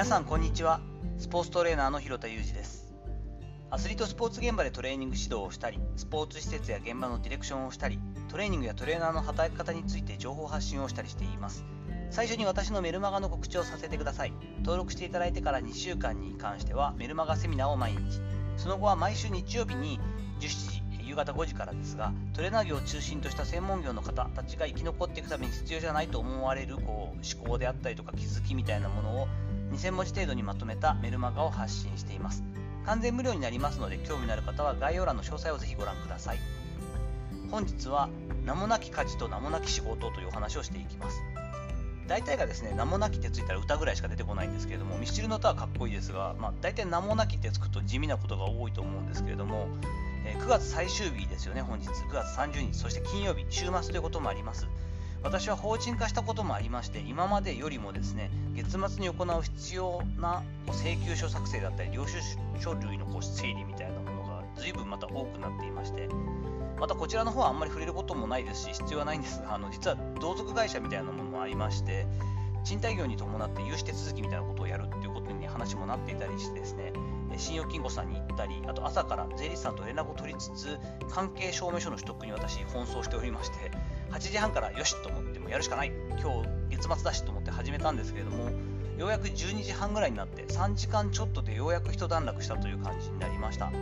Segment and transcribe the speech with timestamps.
[0.00, 0.80] 皆さんこんにちは。
[1.18, 2.94] スポーツトレーナーの広田裕二です。
[3.68, 7.98] アスリートスポーツ現場でトレーニング指導をしたりスポーツ施設や現場のディレクションをしたり
[8.30, 11.66] トレーニングやトレーナーの働き方について情報発信をしたりしています。
[12.08, 14.32] 最初に私のメルマガの告知をさせてください。
[14.60, 18.22] 登録していただいてから2週間に関してはメルマガセミナーを毎日。
[18.56, 20.00] その後は毎週日曜日に
[20.40, 29.28] 17時夕方5時からですがトレーナー業を中心とした専門業の方たちが生き残っていくために必要じゃないと思われるこう思考であったりとか気づきみたいなものを
[29.72, 32.42] 2000文字程度にまとめたメルマガを発信しています。
[32.86, 36.38] 完全無料になりますので興味のある方は概要欄の詳細をぜひご覧ください。
[37.50, 38.08] 本日は
[38.44, 41.20] 名もなき家事と名もなき仕事というお話をしていきます。
[42.08, 49.68] 大体がですね名もなきってついたら歌ぐらいしか出てこないんですけれどもミスチルの歌はかっこいいですが、まあ、大体名もなきってつくと地味なことが多いと思うんですけれども、
[50.24, 51.86] 9月最終日ですよね本日。
[51.86, 54.66] 9月30日そして金曜日週末ということもあります。
[55.22, 62.18] 私は法人化したこともありまして今までよりもですね月末に行う必要な請求書作成だったり領収
[62.58, 66.08] 書類のこう整理みたいなものが随分また多くなっていまして
[66.78, 72.06] またこちらの方はあんまり触れることもないですし必要はないんですがあの実は同族会社みたいなものもありまして
[72.64, 76.92] 賃貸業に伴って融資手続きみたいなことをやるっていうことに話もなっていたりしてですね
[77.38, 80.78] 信用金庫さんに行ったりあと朝から税理士さんと連絡を取りつつ
[81.10, 83.70] 関係証明書の取得に私奔走しておりまして
[84.10, 85.92] 8時半からよしと思ってもやるしかない。
[86.20, 88.50] 今日月末だしと思って始めたんですけれども
[88.98, 93.72] ようやく12時半ぐらいになって3時間ちょっとでようやく一段落したという感じになりました。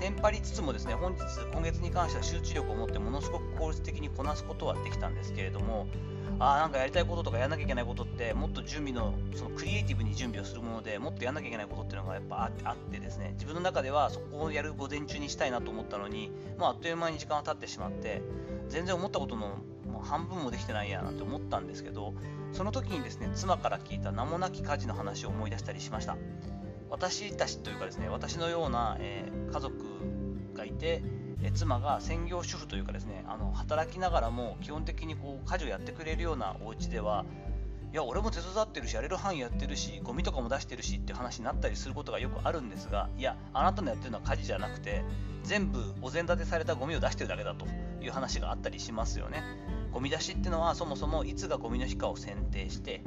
[0.00, 1.20] テンパりつつもですね本日
[1.52, 5.88] 今月に関しては集中力を持ってものすごく効率的にこなすことはできたんですけれども
[6.38, 18.22] あなんかやりたいこととかやらなきゃいけないことってもっと準備のそのクリエイティブに準備をするものでもっとやらなきゃいけないことっていうのがやっぱあってですね自分の中ではそこをやる午前中にしたいなと思ったのに、まあ、あっという間に時間が経ってしまって
[18.68, 19.58] 全然思ったことの
[20.00, 22.14] 半分もできてないやなんて思ったんですけど
[22.52, 26.16] その時にですね妻から聞いた名もなき家事の話を思い出したりしました。
[26.90, 29.74] 私たちというかですね私のような、えー、家族
[30.54, 31.02] がいて
[31.42, 37.24] え妻が専業主婦というかですねあの働きながらも基本的にこう家事をやってくれるようなお家では
[37.92, 45.02] いや俺も手伝ってるしやれる範囲やってるしゴミとかも出してるしって話になったりすることがよくあるんですがいやあなたのやってるのは家事じゃなくて
[45.42, 47.66] 全部お膳立てされたゴミを出してるだけだと
[48.00, 49.42] いう話があったりしますよね。
[49.92, 53.02] ゴミ出しっていうのはそもそもいつがゴミの日かを選定して、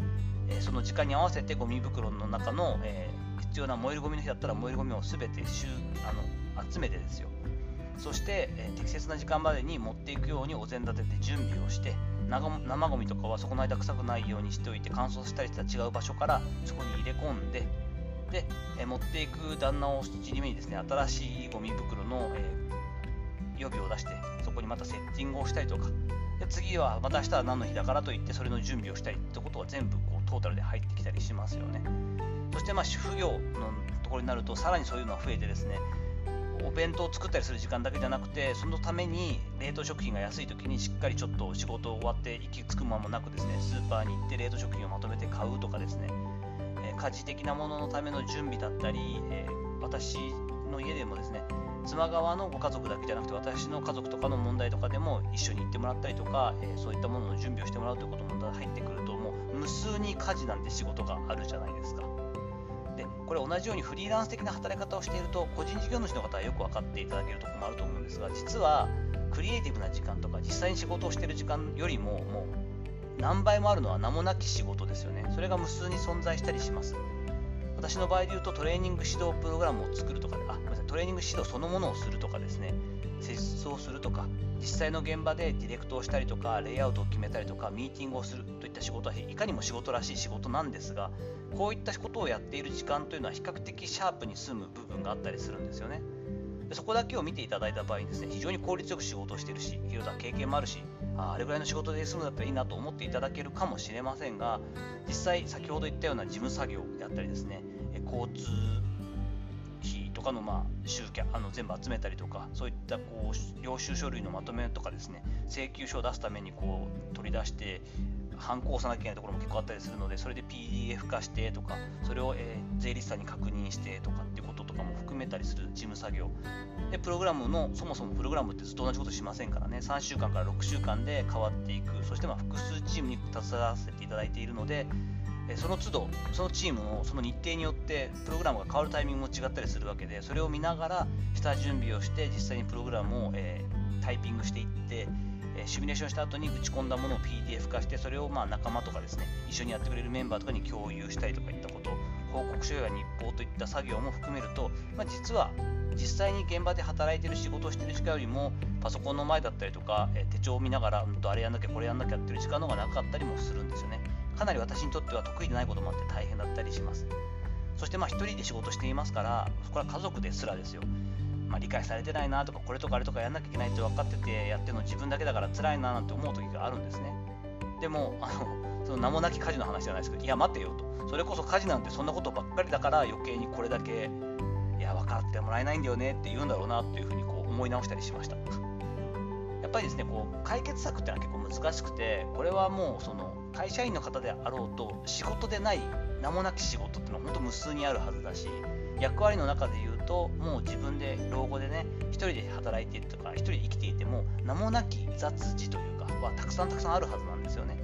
[0.50, 3.09] えその時間に合わせてゴミ袋の中の、え
[3.53, 7.30] 必要な燃えるゴミの日だったら燃えるゴミを全てあの集めてですよ。
[8.00, 11.94] そして、え適切な時間までに持っていくようにお膳立てて準備をして
[12.28, 17.68] 生ゴミとかはそこの間臭くないようにしておいて乾燥したりしたら違う場所からそこに入れ込んで
[18.31, 18.47] で、
[18.80, 24.09] え持っていく旦那を尻目にですね新しいゴミ袋の、えー、予備を出して
[24.44, 25.90] そこにまたセッティングをしたりとか。
[26.40, 31.81] で次はまた明日は何の日だからといってそれの準備をしたりってことは全部こうトータルで入ってきたりしますよね。
[32.53, 33.39] そしてまあ主婦業の
[34.03, 35.79] ところになるとさらにそういうのが増えてですね
[36.63, 46.07] お弁当を作ったりする時間だけじゃなくてそのために冷凍食品が安い時にしっかりちょっと仕事終わって行き着く間もなくですねスーパーに行って冷凍食品をまとめて買うとかですね、
[46.85, 49.00] えー、家事的なもののための準備だったり、
[49.31, 50.17] えー、私
[50.72, 51.44] の家でもですね
[51.85, 59.22] 妻側のご家族だけじゃなくて私の家族とかの問題とかでも一緒に行ってもらったりとか、えー、そういったものの準備をしてもらうということも入ってくるともう
[59.53, 62.03] 無数に家事なんて仕事があるじゃないですか。
[62.97, 68.88] でこれ同じようにフリーランス的な働き方をしていると個人事業主の方はよく分かっていただけるところもあると思うんですが実は
[69.31, 72.46] クリエイティブな時間とか実際に仕事をしている時間よりもも
[73.18, 75.25] う何倍もあるのは名もなき仕事ですよね。
[75.34, 76.96] それが無数に存在したりします。
[77.78, 82.74] 私の場合で言うとトレーニング指導プログラムを作るとかあごめんなさいトレーニング指導そのものをするとかですね。
[83.19, 84.28] 施術をするとか
[84.59, 88.44] 実際の現場でディレクトをしたりとかレイアウトを決めたりとかミーティングをする。
[88.73, 91.11] った仕事はいかにも仕事らしい仕事なんですが
[91.56, 96.01] こういったことをやっている時間というのは比較的シャープに済む部分があったりするんですよね。
[96.67, 100.83] でそこだけを見ていただいた場合にですね非常に効率よく仕事をしているし広田経験もあるし
[101.17, 104.59] ああれぐらいの仕事で済むんだったらいいなと思っていただけるかもしれませんが
[105.07, 107.62] 実際先ほど言ったような事務作業であったりですね
[108.06, 108.48] 交通
[109.83, 117.81] 費とかのまあ集客あの全部集めたりとかそういったこう領収書類のまとめとかですね請求書を出すためにこう取り出して
[118.38, 126.30] 反抗さなきゃいけないところも結構あったりするのでそれで PDF 化してとかそれを、えー、税理士さんに確認してとかっていうこととかも含めたりする事務作業。
[126.91, 129.80] でプログラムのそもそもプログラムってずっと同じことしませんからね。
[129.80, 132.03] 3週間から6週間で変わっていく。
[132.03, 134.86] そしてまあ複数チームに携わらせていただいているので
[135.56, 145.07] その都度そのチームのその日程によってプログラムが変わるタイミングも違ったりするわけでそれを見ながら下準備をして実際にプログラムを、えー、タイピングしていって
[145.65, 151.91] シミュレーションした後に打ち込んだものを PDF 化してそれをまあ仲間とかですね一緒にやってくれるメンバーとかに共有したりとかいったこと
[152.31, 155.51] 報告書や日報といった作業も含めると、まあ、実は
[155.95, 158.51] 実際に現場で働いてる仕事をしてる時間よりも
[158.81, 164.00] パソコンの前だったりとか、え手帳を見ながら、うんとあれやんなきゃこれやんなきゃっていう時間の方が長かったりもするんですよね。
[164.38, 167.05] かなり私にとっては得意でないこともあって大変だったりします。
[167.77, 170.81] そしてまあ1人で仕事していますからこれは家族ですらですよ。
[171.53, 177.13] まあ、理解されてないなとかこれとかあれとかやんなきゃいけないって分かっててやってるの自分だけだから辛いななんて思う時があるんですね。
[177.79, 181.07] でもあのその名もなき家事の話じゃないですけどいや待てよと。
[181.07, 184.09] それこそ家事なんてそんなことばっかりだから余計にこれだけ
[184.79, 188.35] いや分かってもらえないんだよねって言うんだろうなっていうふうにこう思い直したりしました。
[188.35, 195.79] やっぱりですねこう解決策っていうのは結構難しくてこれはもうその会社員の方であろうと仕事でない
[196.19, 198.47] 名もなき仕事っていうのは本当無数にあるはずだし
[199.00, 200.62] 役割の中で言うともう
[202.31, 207.78] 人で働いてるとか一人で生きていても名もなき雑事というかはたくさんたくさんあるはずなんですよね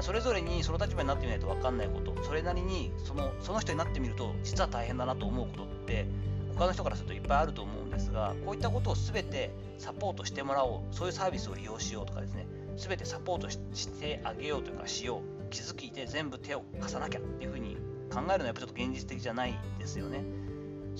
[0.00, 6.06] それぞれにその立場になってみないと分かんないことそれなりにそのその人になってみると実は大変だなと思うことって
[6.54, 12.46] 他の人からするといっぱいあると思うんですがこういったことを全てサポートしてもらおうそういうサービスを利用しようとかですね
[12.76, 13.58] 全てサポートし
[14.00, 17.76] てあげようというかしよう気づいて全部手を貸さなきゃっていうふうに
[18.10, 20.24] 考えるのはやっぱちょっと現実的じゃないですよね。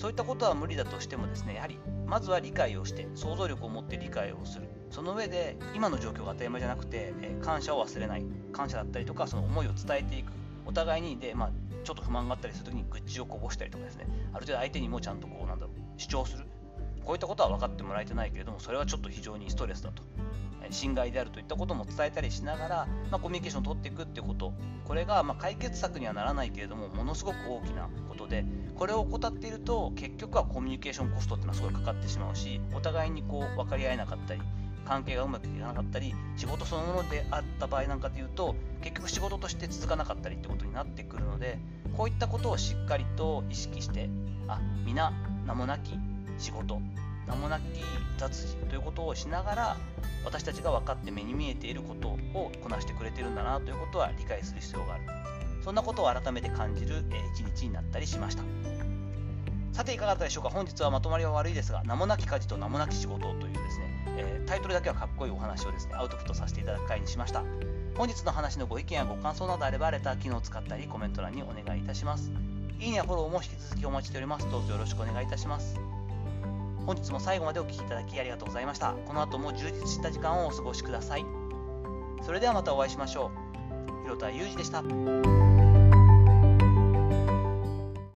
[0.01, 1.77] そういったことは無理だとしてもですねやはり
[2.07, 4.67] まずは理解をして想像力を持って理解をする。
[4.89, 8.25] その上で今の状況が当たり前じゃなくて、え感謝を忘れない。
[8.51, 10.31] 感謝だったりとかその思いを伝えていく。
[10.65, 11.51] お互いにで、まあ、
[11.83, 14.07] ちょっと不満があったりするときに愚痴をこぼしたりとかですね。
[14.33, 16.45] ある程度相手にもちゃんとこうなんだろう主張する。
[17.05, 20.01] こういったことは分かってもらえてないけれどもそれはちょっと非常にストレスだと。
[20.69, 24.53] 侵害であるといったことも伝えたりしながら、まあ、コミュニケーションを取っていくっていうこと。
[24.91, 28.43] これがま解決策にはならないけれどもものすごく大きなことで
[28.75, 34.41] これを怠っていると結局はコミュニケーションコストっていうのはすごいかかってしまうしお互いにこう分かり合えなかったり
[34.85, 41.59] 関係がうまくいかなかったり仕事そのものであった場合なんかでいうと結局仕事として続かなかったりってことになってくるので
[41.95, 44.09] こういったことをしっかりと意識して
[44.49, 45.13] あ皆
[45.45, 45.97] 名もなき
[46.37, 46.81] 仕事
[47.27, 47.63] 名もなき
[48.17, 49.77] 雑事ということをしながら
[50.25, 55.03] 私たちが分かって目に見えていることをこなしてくれてるんだなということは理解する必要がある。
[55.63, 57.03] そんなことを改めて感じる
[57.35, 58.43] 一日になったりしました。
[59.73, 60.49] さていかがだったでしょうか？
[60.49, 67.43] 本日はまとまりは悪いですが名もなき家事と名もなき仕事というですね、え、タイトルだけはかっこいいお話をですねアウトプットさせていただく回にしました。
[67.95, 72.31] 本日の話のご意見やご感想などあればレター機能を使ったりコメント欄にお願いいたします。
[72.79, 74.49] いいねやフォローも引き続きお待ちしております。
[74.49, 76.00] どうぞよろしくお願いいたします。
[76.91, 78.95] 本日も最後までお聴きいただきありがとうございました。
[79.05, 81.25] この後も充実した時間をお過ごしください。
[82.21, 83.31] それではまたお会いしましょ
[83.97, 84.01] う。
[84.03, 84.83] 広田裕二でした。